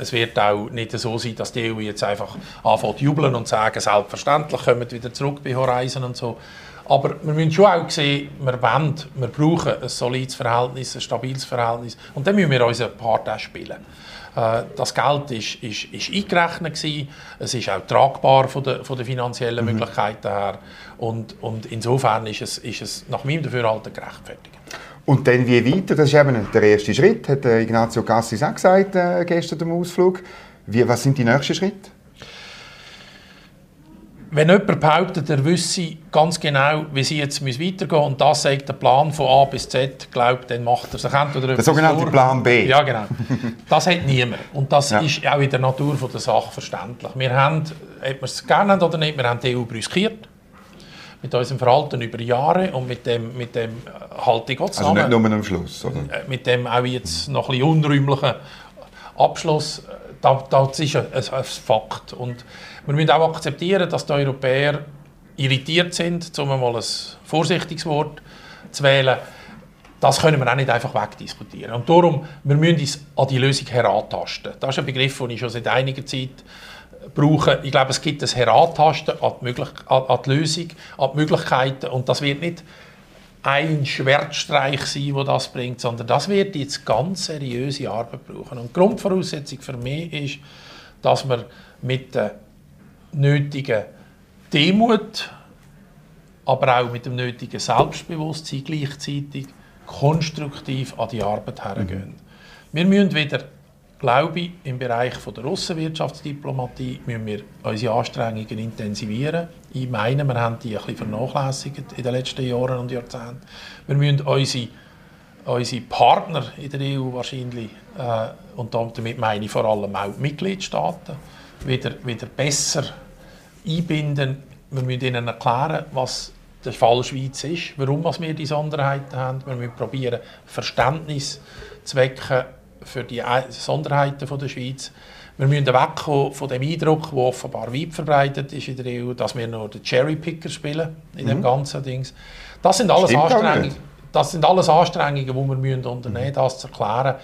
[0.01, 3.47] es wird auch nicht so sein, dass die EU jetzt einfach anfängt zu jubeln und
[3.47, 6.39] sagen, selbstverständlich kommen wir wieder zurück bei Horizon und so.
[6.89, 11.45] Aber wir müssen schon auch sehen, wir wollen, wir brauchen ein solides Verhältnis, ein stabiles
[11.45, 11.97] Verhältnis.
[12.15, 13.85] Und dann müssen wir unseren Part auch spielen.
[14.35, 17.09] Äh, das Geld ist, ist, ist eingerechnet gewesen.
[17.39, 19.73] Es ist auch tragbar von der, von der finanziellen mhm.
[19.73, 20.59] Möglichkeiten her.
[20.99, 24.55] Und, und insofern ist es, ist es nach meinem Dafürhalten gerechtfertigt.
[25.05, 25.95] Und dann wie weiter?
[25.95, 30.23] Das ist eben der erste Schritt, hat Ignazio Cassis auch gesagt äh, gestern am Ausflug.
[30.67, 31.91] Wie, was sind die nächsten Schritte?
[34.31, 38.75] Wenn jemand behauptet, er wüsste ganz genau, wie sie jetzt weitergehen und das sagt der
[38.75, 42.11] Plan von A bis Z, glaubt, dann macht er entweder Der sogenannte vor.
[42.11, 42.67] Plan B.
[42.67, 43.05] Ja, genau.
[43.69, 44.43] Das hat niemand.
[44.53, 45.01] Und das ja.
[45.01, 47.11] ist auch in der Natur der Sache verständlich.
[47.15, 47.63] Wir haben,
[48.01, 50.29] ob wir es gerne haben oder nicht, wir haben die EU brüskiert.
[51.21, 54.99] Mit unserem Verhalten über Jahre und mit dem, mit dem äh, halte ich Gott zusammen.
[54.99, 55.97] Also nicht nur am Schluss, oder?
[55.97, 58.35] Äh, mit dem auch jetzt noch ein bisschen unräumlichen
[59.17, 59.83] Abschluss,
[60.21, 62.13] das, das ist ein, ein Fakt.
[62.13, 62.45] Und
[62.87, 64.85] wir müssen auch akzeptieren, dass die Europäer
[65.37, 66.85] irritiert sind, um mal ein
[67.25, 68.21] vorsichtiges Wort
[68.71, 69.19] zu wählen.
[70.01, 71.75] Das können wir auch nicht einfach wegdiskutieren.
[71.75, 74.53] Und darum, wir müssen uns an die Lösung herantasten.
[74.61, 76.45] Das ist ein Begriff, den ich schon seit einiger Zeit
[77.15, 77.61] brauche.
[77.63, 81.87] Ich glaube, es gibt ein Herantasten an die, an die Lösung, an die Möglichkeiten.
[81.87, 82.63] Und das wird nicht
[83.43, 88.59] ein Schwertstreich sein, der das bringt, sondern das wird jetzt ganz seriöse Arbeit brauchen.
[88.59, 90.39] Und die Grundvoraussetzung für mich ist,
[91.03, 91.47] dass wir
[91.83, 92.35] mit der
[93.13, 93.85] nötigen
[94.53, 95.31] Demut,
[96.45, 99.47] aber auch mit dem nötigen Selbstbewusstsein gleichzeitig
[99.87, 102.09] konstruktiv an die Arbeit hergehen.
[102.09, 102.15] Mhm.
[102.73, 103.45] Wir müssen wieder,
[103.99, 109.49] glaube ich, im Bereich von der Russenwirtschaftsdiplomatie müssen wir unsere Anstrengungen intensivieren.
[109.73, 113.41] Ich meine, wir haben die ein bisschen vernachlässigt in den letzten Jahren und Jahrzehnten.
[113.87, 114.69] Wir müssen unsere,
[115.45, 120.21] unsere Partner in der EU wahrscheinlich, äh, und damit meine ich vor allem auch die
[120.21, 121.17] Mitgliedstaaten,
[121.67, 122.85] wieder, wieder besser
[123.67, 124.43] einbinden.
[124.71, 126.33] Wir müssen ihnen erklären, was
[126.65, 129.45] der Fall Schweiz ist, warum wir die Sonderheiten haben.
[129.45, 131.41] Wir müssen probieren, Verständnis
[131.85, 132.45] zu wecken
[132.83, 134.93] für die Sonderheiten der Schweiz.
[135.37, 139.37] Wir müssen wegkommen von dem Eindruck, der offenbar weit verbreitet ist in der EU, dass
[139.37, 141.29] wir nur den Cherrypicker spielen in mhm.
[141.29, 142.13] dem ganzen Dings.
[142.61, 143.75] Das sind alles Anstrengungen,
[144.11, 147.17] das sind alles Anstrengungen, die wir unternehmen müssen, das zu erklären.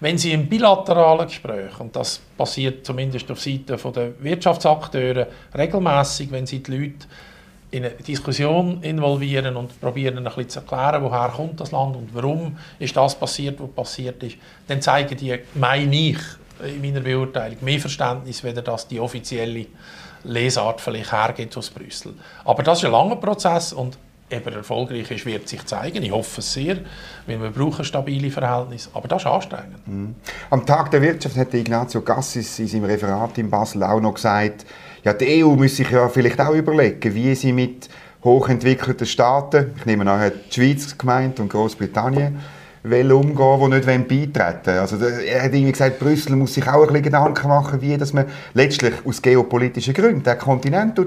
[0.00, 6.44] Wenn Sie im bilateralen Gespräch, und das passiert zumindest auf Seite der Wirtschaftsakteure regelmäßig, wenn
[6.44, 7.06] Sie die Leute
[7.72, 12.10] in eine Diskussion involvieren und probieren ein bisschen zu erklären, woher kommt das Land und
[12.12, 14.36] warum ist das passiert, was passiert ist,
[14.68, 16.18] dann zeigen die, meine ich,
[16.62, 19.66] in meiner Beurteilung, mehr Verständnis, weder das die offizielle
[20.24, 22.14] Lesart vielleicht hergeht aus Brüssel.
[22.44, 23.96] Aber das ist ein langer Prozess und
[24.34, 26.02] ob er erfolgreich ist, wird sich zeigen.
[26.02, 26.78] Ich hoffe es sehr,
[27.26, 28.88] weil wir brauchen stabile Verhältnisse.
[28.94, 29.86] Aber das ist anstrengend.
[29.86, 30.14] Mhm.
[30.48, 34.64] Am Tag der Wirtschaft hat Ignazio Cassis in seinem Referat in Basel auch noch gesagt,
[35.04, 37.88] ja, die EU muss sich ja vielleicht auch überlegen, wie sie mit
[38.22, 42.38] hochentwickelten Staaten, ich nehme an, die Schweiz gemeint und Großbritannien,
[42.84, 44.78] umgehen, die nicht beitreten wollen.
[44.78, 48.12] Also, er hat irgendwie gesagt, Brüssel muss sich auch ein bisschen Gedanken machen, wie dass
[48.12, 51.00] man letztlich aus geopolitischen Gründen den Kontinent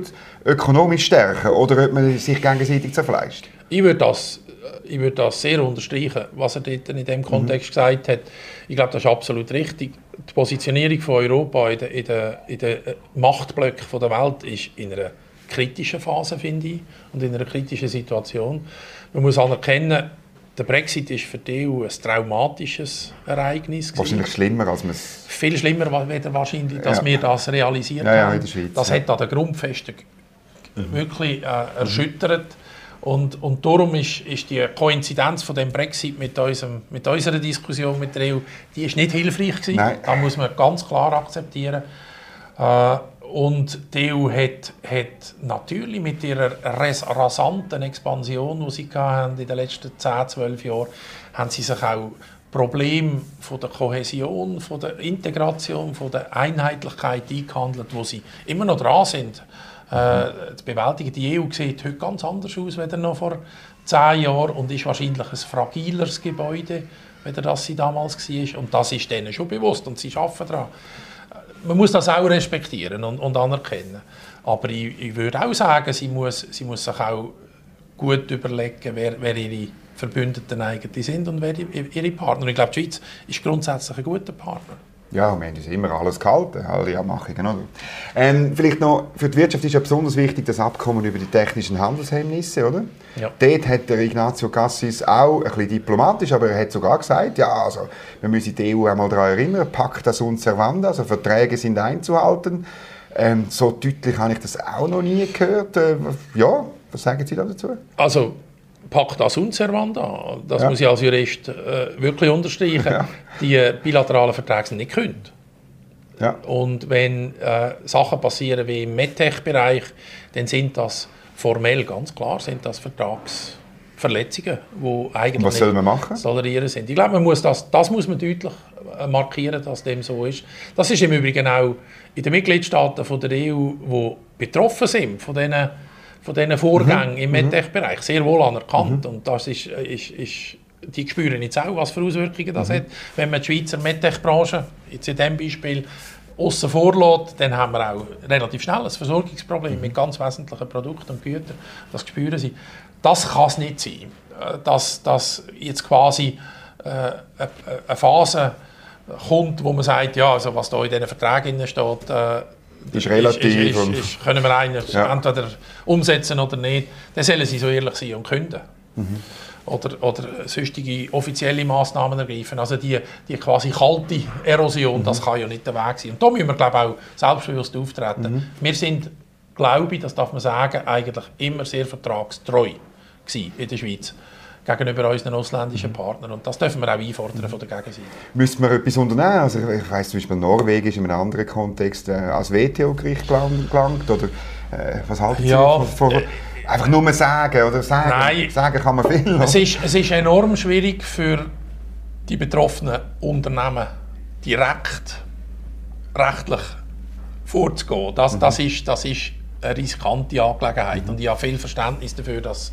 [0.46, 3.50] ökonomisch stärken oder ob man sich gegenseitig zerfleischt.
[3.70, 4.40] Ich würde das,
[4.84, 7.74] ich würde das sehr unterstreichen, was er dort in diesem Kontext mhm.
[7.74, 8.20] gesagt hat.
[8.68, 9.92] Ich glaube, das ist absolut richtig.
[10.18, 12.80] Die Positionierung von Europa in den, in den, in den
[13.16, 15.12] Machtblöcken der Welt ist in einer
[15.48, 16.80] kritischen Phase, finde ich,
[17.14, 18.66] und in einer kritischen Situation.
[19.14, 20.12] Man muss anerkennen,
[20.58, 23.96] der Brexit ist für die EU ein traumatisches Ereignis.
[23.98, 25.26] Wahrscheinlich schlimmer, als man es...
[25.28, 27.06] Viel schlimmer wäre wahrscheinlich, dass ja.
[27.06, 28.36] wir das realisiert ja, ja, haben.
[28.36, 29.96] In der Schweiz, das hat an der Grundfesten
[30.76, 30.94] mhm.
[30.94, 32.46] wirklich äh, erschüttert.
[33.06, 38.00] Und, und darum ist, ist die Koinzidenz von dem Brexit mit, unserem, mit unserer Diskussion
[38.00, 38.40] mit der EU,
[38.76, 39.76] die ist nicht hilfreich gewesen.
[39.76, 40.00] Nein.
[40.04, 41.84] Das muss man ganz klar akzeptieren.
[42.58, 42.98] Äh,
[43.32, 49.56] und die EU hat, hat natürlich mit ihrer rasanten Expansion, die sie hatten in den
[49.56, 50.88] letzten 10, 12 Jahren,
[51.34, 52.12] haben sie sich auch
[52.50, 58.78] Probleme von der Kohäsion, von der Integration, von der Einheitlichkeit eingehandelt, wo sie immer noch
[58.78, 59.44] dran sind,
[59.92, 61.12] äh, zu bewältigen.
[61.12, 63.40] Die EU sieht heute ganz anders aus als noch vor
[63.86, 66.84] 10 Jahren und ist wahrscheinlich ein fragileres Gebäude,
[67.24, 68.60] als das sie damals war.
[68.60, 70.68] Und das ist denen schon bewusst und sie arbeiten daran
[71.68, 74.02] man muss das auch respektieren und, und anerkennen.
[74.44, 77.34] Aber ich, ich, würde auch sagen, sie muss, sie muss sich auch
[77.98, 82.48] gut überlegen, wer, wer ihre Verbündeten eigentlich sind und wer ihre Partner.
[82.48, 84.78] Ich glaube, die Schweiz ist grundsätzlich ein guter Partner.
[85.16, 87.48] Ja, wir haben uns immer alles gehalten, alle Abmachungen.
[87.48, 87.60] Oder?
[88.16, 91.80] Ähm, vielleicht noch, für die Wirtschaft ist ja besonders wichtig das Abkommen über die technischen
[91.80, 92.84] Handelshemmnisse, oder?
[93.16, 93.32] Ja.
[93.40, 97.48] Dort hat der Ignazio Cassis auch ein bisschen diplomatisch, aber er hat sogar gesagt, ja,
[97.48, 97.88] also,
[98.20, 102.66] wir müssen die EU einmal daran erinnern, Pacta sunt servanda, also Verträge sind einzuhalten.
[103.16, 105.78] Ähm, so deutlich habe ich das auch noch nie gehört.
[105.78, 105.96] Äh,
[106.34, 107.78] ja, was sagen Sie da dazu?
[107.96, 108.34] Also,
[108.90, 110.70] Pacta sunt servanda, das ja.
[110.70, 112.86] muss ich als Jurist äh, wirklich unterstreichen.
[112.86, 113.08] Ja.
[113.42, 115.32] Die bilateralen Verträge sind nicht gekündigt.
[116.20, 116.32] Ja.
[116.48, 119.84] Und wenn äh, Sachen passieren wie im MedTech-Bereich,
[120.34, 126.16] dann sind das formell ganz klar sind das Vertragsverletzungen, die eigentlich Was soll man machen?
[126.22, 126.90] tolerieren sind.
[126.90, 128.54] Ich glaube, man muss das, das muss man deutlich
[128.98, 130.44] äh, markieren, dass dem so ist.
[130.76, 131.76] Das ist im Übrigen auch
[132.16, 135.70] in den Mitgliedstaaten von der EU, die betroffen sind von diesen,
[136.26, 137.18] von diesen Vorgängen mhm.
[137.18, 137.50] im mhm.
[137.50, 139.06] MedTech-Bereich, sehr wohl anerkannt.
[139.06, 139.12] Mhm.
[139.12, 142.74] Und das ist, ist, ist die spüren jetzt auch, was für Auswirkungen das mhm.
[142.74, 142.84] hat.
[143.16, 145.86] Wenn man die Schweizer MedTech-Branche, jetzt in diesem Beispiel,
[146.38, 149.82] außen vor lässt, dann haben wir auch relativ schnell ein Versorgungsproblem mhm.
[149.82, 151.58] mit ganz wesentlichen Produkten und Gütern.
[151.92, 152.54] Das spüren sie.
[153.02, 154.12] Das kann es nicht sein,
[154.42, 156.40] äh, dass, dass jetzt quasi
[156.84, 157.12] äh,
[157.88, 158.56] eine Phase
[159.28, 162.42] kommt, wo man sagt, ja, also was da in diesen Verträgen steht, äh,
[162.94, 163.46] ist relativ.
[163.46, 165.12] Ist, ist, ist, können wir eigentlich ja.
[165.12, 165.48] entweder
[165.86, 166.88] umsetzen oder nicht.
[167.14, 168.62] Dann sollen sie so ehrlich sein und künden.
[168.96, 169.22] Mhm
[169.66, 172.60] oder, oder sonstige offizielle Massnahmen ergreifen.
[172.60, 175.04] Also die, die quasi kalte Erosion, mhm.
[175.04, 176.12] das kann ja nicht der Weg sein.
[176.12, 178.34] Und da müssen wir, glaube ich, auch selbstbewusst auftreten.
[178.34, 178.44] Mhm.
[178.62, 179.10] Wir sind,
[179.56, 182.72] glaube ich, das darf man sagen, eigentlich immer sehr vertragstreu
[183.34, 184.14] in der Schweiz
[184.66, 185.94] gegenüber unseren ausländischen.
[185.94, 186.32] Partnern.
[186.32, 188.02] Und das dürfen wir auch einfordern von der Gegenseite.
[188.34, 189.40] Müssen wir etwas unternehmen?
[189.40, 194.10] Also ich weiss zum Beispiel, Norwegen ist in einem anderen Kontext äh, als WTO-Gericht gelangt.
[194.10, 194.26] Oder
[194.72, 196.24] äh, was halten Sie ja, von, von,
[196.68, 198.10] Einfach nur sagen oder sagen.
[198.10, 199.40] Nein, sagen kann man viel.
[199.42, 201.46] Es ist, es ist enorm schwierig für
[202.28, 203.86] die betroffenen Unternehmen
[204.44, 205.24] direkt
[206.16, 206.62] rechtlich
[207.46, 208.16] vorzugehen.
[208.16, 208.40] Das, mhm.
[208.40, 211.12] das, ist, das ist eine riskante Angelegenheit mhm.
[211.12, 212.72] und ich habe viel Verständnis dafür, dass,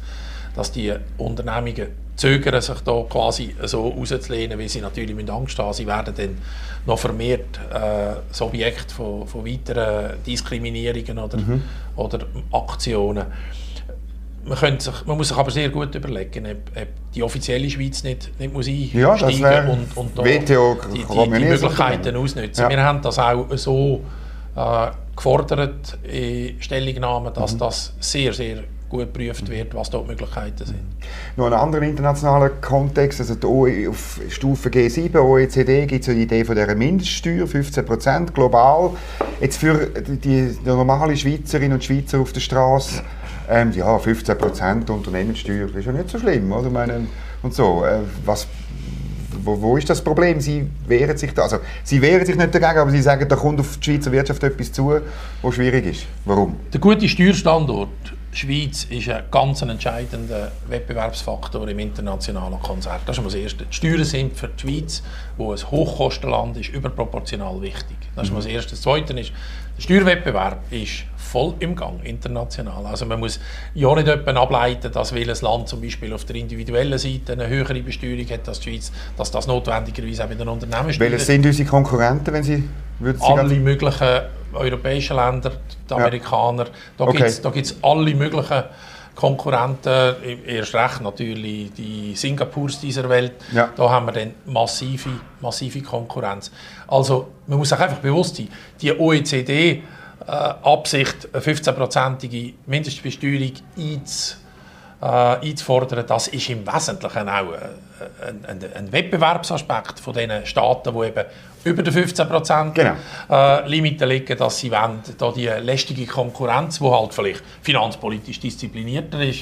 [0.54, 5.72] dass die Unternehmungen zögern, sich da quasi so rauszulehnen, weil sie natürlich mit Angst haben,
[5.72, 6.38] sie werden dann
[6.86, 11.62] noch vermehrt äh, das Objekt von, von weiteren Diskriminierungen oder, mhm.
[11.96, 13.26] oder Aktionen
[14.44, 18.02] man, könnte sich, man muss sich aber sehr gut überlegen, ob, ob die offizielle Schweiz
[18.02, 22.62] nicht, nicht muss einsteigen ja, und, und da WTO die, die, die Möglichkeiten ausnutzen.
[22.62, 22.68] Ja.
[22.68, 24.00] Wir haben das auch so
[24.56, 27.58] äh, gefordert in Stellungnahmen, dass mhm.
[27.58, 30.80] das sehr, sehr gut geprüft wird, was dort Möglichkeiten sind.
[31.36, 36.22] Noch einen anderen internationalen Kontext, also die auf Stufe G7, OECD, gibt es ja die
[36.22, 38.90] Idee von dieser Mindeststeuer, 15% global.
[39.40, 43.02] Jetzt für die, die normale Schweizerinnen und Schweizer auf der Straße
[43.48, 46.70] ähm, ja, 15% Unternehmenssteuer ist ja nicht so schlimm, oder?
[46.70, 47.06] Meine,
[47.42, 48.46] und so, äh, was,
[49.42, 50.40] wo, wo, ist das Problem?
[50.40, 53.58] Sie wehren sich da, also Sie wehren sich nicht dagegen, aber Sie sagen, da kommt
[53.58, 55.00] auf die Schweizer Wirtschaft etwas zu,
[55.42, 56.06] was schwierig ist.
[56.24, 56.56] Warum?
[56.72, 63.02] Der gute Steuerstandort Schweiz ist ein ganz entscheidender Wettbewerbsfaktor im internationalen Konzert.
[63.06, 63.66] Das ist das Erste.
[63.66, 65.02] Die Steuern sind für die Schweiz,
[65.36, 67.96] wo ein Hochkostenland ist, überproportional wichtig.
[68.16, 68.36] Das ist mhm.
[68.36, 68.70] das Erste.
[68.70, 69.32] Das Zweite ist,
[69.76, 72.86] der Steuerwettbewerb ist voll im Gang, international.
[72.86, 73.38] Also man muss
[73.74, 78.28] ja nicht ableiten, dass ein Land zum Beispiel auf der individuellen Seite eine höhere Besteuerung
[78.30, 82.32] hat als die Schweiz, dass das notwendigerweise auch mit den Unternehmen Welche sind unsere Konkurrenten,
[82.32, 82.68] wenn Sie
[82.98, 84.20] würden Sie Alle möglichen
[84.54, 85.52] europäischen Länder,
[85.88, 87.30] die Amerikaner, da okay.
[87.52, 88.64] gibt es alle möglichen
[89.14, 90.14] Konkurrenten,
[90.46, 93.68] erst recht natürlich die Singapurs dieser Welt, ja.
[93.76, 95.10] da haben wir dann massive,
[95.40, 96.50] massive Konkurrenz.
[96.88, 98.48] Also man muss sich einfach bewusst sein,
[98.80, 99.82] die OECD
[100.26, 104.41] äh, eine 15-prozentige Mindestbesteuerung einz, äh,
[105.06, 111.06] einzufordern, das ist im Wesentlichen auch äh, ein, ein, ein, Wettbewerbsaspekt von den Staaten, die
[111.06, 111.24] eben
[111.64, 112.94] über den 15% genau.
[113.30, 119.20] äh, Limite liegen, dass sie wollen, da die lästige Konkurrenz, die halt vielleicht finanzpolitisch disziplinierter
[119.20, 119.40] ist,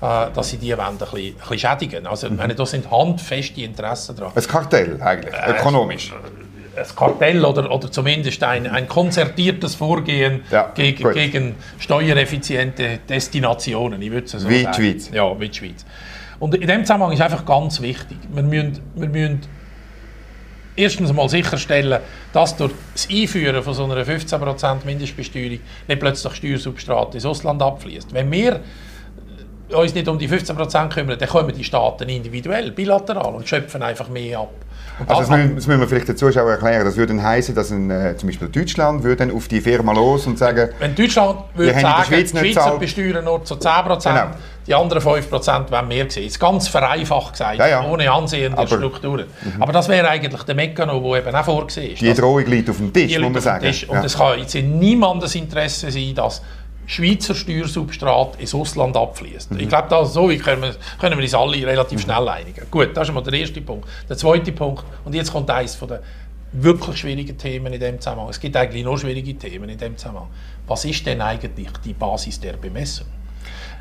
[0.00, 2.06] äh, dass sie die wollen, ein, bisschen, ein bisschen schädigen.
[2.06, 2.36] Also, mhm.
[2.36, 4.32] meine, da sind handfeste Interessen dran.
[4.34, 5.54] Ein Kartell eigentlich, äh,
[6.76, 14.00] ein Kartell oder, oder zumindest ein, ein konzertiertes Vorgehen ja, gegen, gegen steuereffiziente Destinationen.
[14.02, 14.76] Ich würde so wie sagen.
[14.76, 15.10] die Schweiz.
[15.12, 15.84] Ja, wie die Schweiz.
[16.38, 19.40] Und in dem Zusammenhang ist einfach ganz wichtig, wir müssen, wir müssen
[20.76, 22.00] erstens mal sicherstellen,
[22.32, 28.14] dass durch das Einführen von so einer 15% Mindestbesteuerung nicht plötzlich Steuersubstrat ins Ausland abfließt.
[28.14, 28.60] Wenn wir
[29.74, 34.08] uns nicht um die 15% kümmern, dann kommen die Staaten individuell, bilateral und schöpfen einfach
[34.08, 34.50] mehr ab.
[35.06, 36.84] Also das, müssen, das müssen wir vielleicht den Zuschauern erklären.
[36.84, 39.92] Das würde dann heißen, dass ein, äh, zum Beispiel Deutschland würde dann auf die Firma
[39.92, 44.02] los und sagen, wenn Deutschland würde sagen, die, Schweiz die Schweizer besteuern nur zu 10%,
[44.02, 44.26] genau.
[44.66, 46.04] die anderen 5% wollen mehr.
[46.04, 47.84] Das ist ganz vereinfacht gesagt, ja, ja.
[47.84, 49.26] ohne Ansehen der Strukturen.
[49.42, 49.62] Mhm.
[49.62, 52.02] Aber das wäre eigentlich der Mechanismus, der eben auch vorgesehen ist.
[52.02, 53.64] Die Drohung liegt auf dem Tisch, muss man sagen.
[53.64, 53.88] Tisch.
[53.88, 56.42] Und es kann jetzt in niemandes Interesse sein, dass
[56.90, 59.52] Schweizer Steuersubstrat ins Ausland abfließt.
[59.52, 59.60] Mhm.
[59.60, 62.68] Ich glaube, da, so können wir, können wir uns alle relativ schnell einigen.
[62.68, 63.88] Gut, das ist mal der erste Punkt.
[64.08, 66.02] Der zweite Punkt, und jetzt kommt eines von der
[66.50, 68.30] wirklich schwierigen Themen in dem Zusammenhang.
[68.30, 70.30] Es gibt eigentlich nur schwierige Themen in dem Zusammenhang.
[70.66, 73.06] Was ist denn eigentlich die Basis der Bemessung?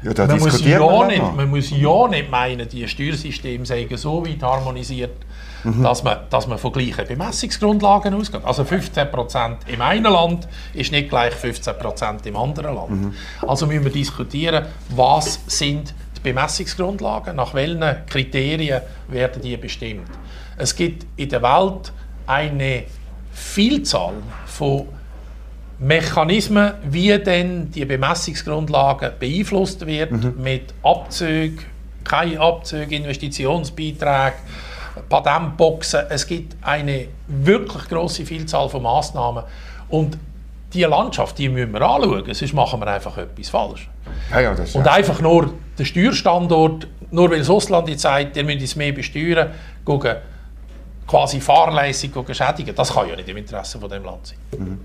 [0.03, 4.43] Ja, man, muss ja nicht, man muss ja nicht meinen, die Steuersysteme seien so weit
[4.43, 5.17] harmonisiert,
[5.63, 8.41] dass, man, dass man von gleichen Bemessungsgrundlagen ausgeht.
[8.43, 13.15] Also 15% im einen Land ist nicht gleich 15% im anderen Land.
[13.45, 20.09] Also müssen wir diskutieren, was sind die Bemessungsgrundlagen, nach welchen Kriterien werden die bestimmt.
[20.57, 21.93] Es gibt in der Welt
[22.27, 22.83] eine
[23.31, 24.87] Vielzahl von
[25.79, 31.59] Mechanismen, wie denn die Bemessungsgrundlagen beeinflusst werden mit Abzügen,
[32.03, 34.33] keine Abzüge, Investitionsbeiträge,
[35.07, 36.01] Patentboxen.
[36.09, 39.43] Es gibt eine wirklich große Vielzahl von Maßnahmen
[39.89, 40.17] und
[40.73, 43.89] die Landschaft, die müssen wir anschauen, sonst machen wir einfach etwas falsch.
[44.31, 48.61] Ja, ja, Und einfach nur den Steuerstandort, nur weil das Ausland jetzt sagt, ihr müsst
[48.61, 49.49] es mehr besteuern,
[49.83, 50.15] gucken,
[51.07, 54.79] quasi fahrlässig schädigen, das kann ja nicht im Interesse von dem Land sein.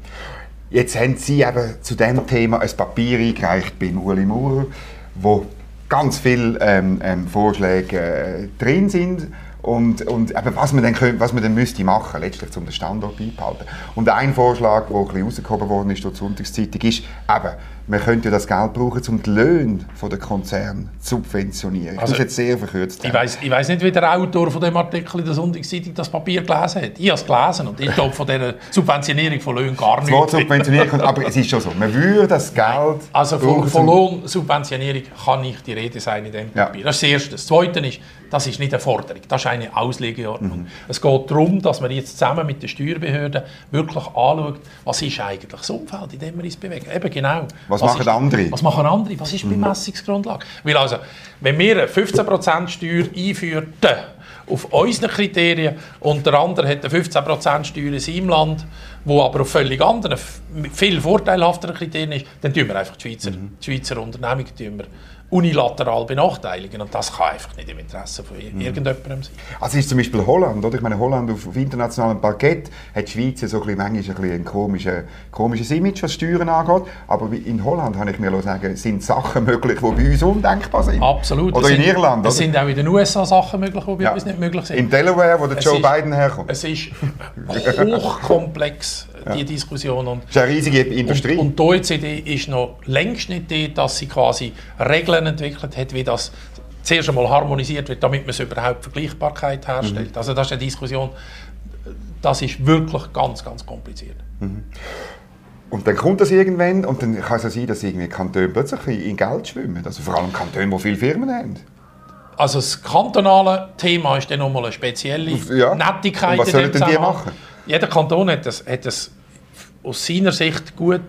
[0.70, 4.66] Jetzt haben Sie eben zu diesem Thema ein Papier eingereicht beim Uli Maurer,
[5.14, 5.46] wo
[5.88, 9.28] ganz viele ähm, ähm, Vorschläge äh, drin sind
[9.64, 12.72] und, und eben, was man dann, könnte, was man dann müsste machen, letztlich um den
[12.72, 13.64] Standort beibehalten.
[13.94, 17.54] Und ein Vorschlag, der ein bisschen rausgehoben worden ist durch die Sonntagszeitung, ist eben,
[17.86, 19.78] man könnte ja das Geld brauchen, um die Löhne
[20.10, 21.98] der Konzerne zu subventionieren.
[21.98, 24.76] Also, muss jetzt sehr verkürzt Ich weiß ich weiss nicht, wie der Autor von dem
[24.76, 26.92] Artikel in der Sonntagszeitung das Papier gelesen hat.
[26.98, 30.32] Ich habe es gelesen und ich glaube von dieser Subventionierung von Löhnen gar Das nichts.
[30.32, 35.02] subventionieren, kommt, aber es ist schon so, man würde das Geld Also von, von Lohnsubventionierung
[35.24, 36.66] kann nicht die Rede sein in dem Ja.
[36.66, 36.84] Papier.
[36.84, 37.30] Das ist das Erste.
[37.32, 40.60] Das Zweite ist, das ist nicht eine Forderung, das ist eine Auslegeordnung.
[40.60, 40.66] Mhm.
[40.88, 45.50] Es geht darum, dass man jetzt zusammen mit den Steuerbehörden wirklich anschaut, was ist eigentlich
[45.50, 46.86] das Umfeld, in dem wir uns bewegen.
[46.94, 47.46] Eben genau.
[47.68, 48.52] Was machen ist, andere?
[48.52, 49.20] Was machen andere?
[49.20, 50.44] Was ist die Bemessungsgrundlage?
[50.62, 50.96] Weil also,
[51.40, 53.96] wenn wir eine 15% Steuer einführten,
[54.46, 58.66] auf unseren Kriterien und der andere hat eine 15% Steuer in seinem Land,
[59.04, 60.18] wo aber auf völlig anderen,
[60.72, 64.86] viel vorteilhafteren Kriterien ist, dann tun wir einfach die Schweizer, die Schweizer Unternehmungen tun wir
[65.34, 69.32] unilateral benachteiligen und das kann einfach nicht im Interesse von irgendjemandem sein.
[69.60, 70.76] Also ist zum Beispiel Holland, oder?
[70.76, 74.04] Ich meine, Holland auf, auf internationalem Parkett hat die Schweiz so ein bisschen, manchmal ein,
[74.22, 76.84] bisschen ein komisches, komisches Image, was Steuern angeht.
[77.08, 81.02] Aber in Holland, habe ich mir sagen, sind Sachen möglich, die bei uns undenkbar sind.
[81.02, 81.52] Absolut.
[81.56, 82.44] Oder Es in sind, Irland, Es oder?
[82.44, 84.12] sind auch in den USA Sachen möglich, die bei Ja.
[84.14, 84.76] uns nicht möglich sind.
[84.76, 86.48] In Delaware, wo der Es Joe ist- Biden herkommt.
[86.50, 86.90] Es ist
[87.84, 90.06] hochkomplex, die Diskussion.
[90.06, 91.36] Und, Das ist eine riesige Industrie.
[91.36, 95.94] und, und die OECD ist noch längst nicht dort, dass sie quasi Regeln entwickelt hat,
[95.94, 96.32] wie das
[96.82, 100.10] zuerst einmal harmonisiert wird, damit man es überhaupt Vergleichbarkeit herstellt.
[100.12, 100.18] Mhm.
[100.18, 101.10] Also das ist eine Diskussion,
[102.20, 104.16] das ist wirklich ganz, ganz kompliziert.
[105.70, 109.06] Und dann kommt das irgendwann und dann kann es ja sein, dass irgendwie Kantone plötzlich
[109.06, 109.82] in Geld schwimmen.
[109.84, 111.54] Also vor allem Kantone, die viele Firmen haben.
[112.36, 115.74] Also das kantonale Thema ist dann nochmal eine spezielle Ja.
[115.74, 117.32] Nettigkeit Und was sollen denn die machen?
[117.66, 119.10] Jeder Kanton hat das, hat das
[119.84, 121.00] aus seiner Sicht gut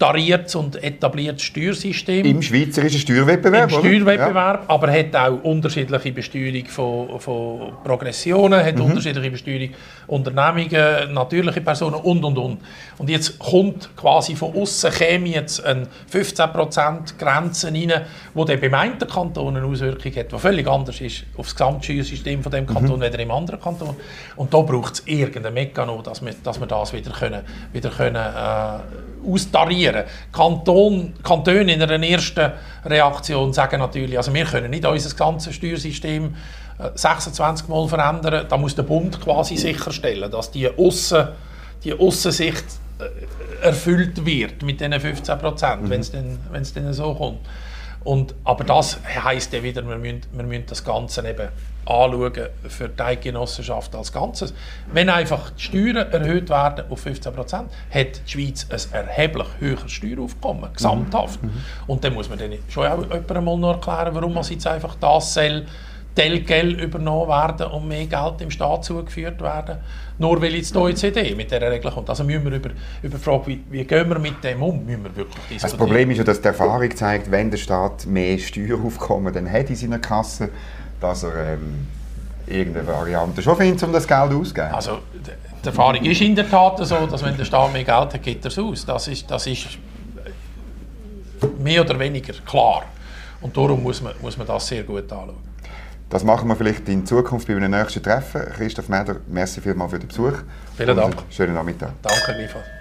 [0.00, 2.24] tariertes und etabliertes Steuersystem.
[2.24, 3.78] Im schweizerischen Steuerwettbewerb, Im?
[3.80, 8.64] Steuerwettbewerb, aber hat auch unterschiedliche Besteuerung von, von Progressionen, Mhm.
[8.66, 9.68] hat unterschiedliche Besteuerung
[10.06, 12.58] Unternehmungen, natürliche Personen und und und.
[12.98, 17.92] Und jetzt kommt quasi von außen käme jetzt eine 15% Grenze rein,
[18.34, 22.42] wo der beim einen Kanton eine Auswirkung hat, die völlig anders ist auf das Gesamtsteuersystem
[22.42, 22.68] von dem Mhm.
[22.68, 23.94] Kanton als im anderen Kanton.
[24.36, 28.16] Und da braucht es irgendeinen Mechanismus, dass wir, dass wir das wieder können, wieder können
[28.16, 29.89] äh, austarieren.
[30.32, 32.52] Kanton, Kantone in einer ersten
[32.84, 36.34] Reaktion sagen natürlich, also wir können nicht unser ganzes Steuersystem
[36.78, 38.46] äh, 26 Mal verändern.
[38.48, 41.28] Da muss der Bund quasi sicherstellen, dass die Aussen,
[41.84, 42.64] die Aussensicht
[42.98, 47.40] äh, erfüllt wird mit diesen 15 Prozent, wenn es dann, wenn's dann so kommt.
[48.02, 51.48] Und, aber das heisst ja wieder, wir müssen, wir müssen das Ganze eben
[51.86, 52.32] anschauen
[52.68, 54.54] für die Eidgenossenschaft als Ganzes.
[54.92, 59.90] Wenn einfach die Steuern erhöht werden auf 15 Prozent, hat die Schweiz ein erheblich höheres
[59.90, 61.40] Steueraufkommen, gesamthaft.
[61.86, 64.94] Und dann muss man dann schon auch jemandem mal noch erklären, warum man jetzt einfach
[64.96, 65.66] das soll
[66.14, 69.78] Telgeld übernommen werden und mehr Geld im Staat zugeführt werden,
[70.18, 72.10] nur weil jetzt die OECD mit dieser Regel kommt.
[72.10, 72.70] Also müssen wir über,
[73.02, 75.62] über die Frage, wie, wie gehen wir mit dem um, müssen wir wirklich diskutieren.
[75.62, 79.70] Das Problem ist ja, dass die Erfahrung zeigt, wenn der Staat mehr Steueraufkommen dann hat
[79.70, 80.50] in seiner Kasse,
[81.00, 81.86] dass er ähm,
[82.46, 84.72] irgendeine Variante schon findet, um das Geld auszugeben.
[84.72, 84.98] Also
[85.62, 88.44] die Erfahrung ist in der Tat so, dass wenn der Staat mehr Geld hat, gibt
[88.44, 88.84] er es aus.
[88.84, 89.66] Das ist, das ist
[91.58, 92.84] mehr oder weniger klar.
[93.40, 95.50] Und darum muss man, muss man das sehr gut anschauen.
[96.10, 98.42] Das machen wir vielleicht in Zukunft bei einem nächsten Treffen.
[98.56, 100.38] Christoph Meder, merci vielmals für den Besuch.
[100.76, 101.14] Vielen Dank.
[101.30, 101.92] Schönen Nachmittag.
[102.02, 102.79] Danke gleichfalls.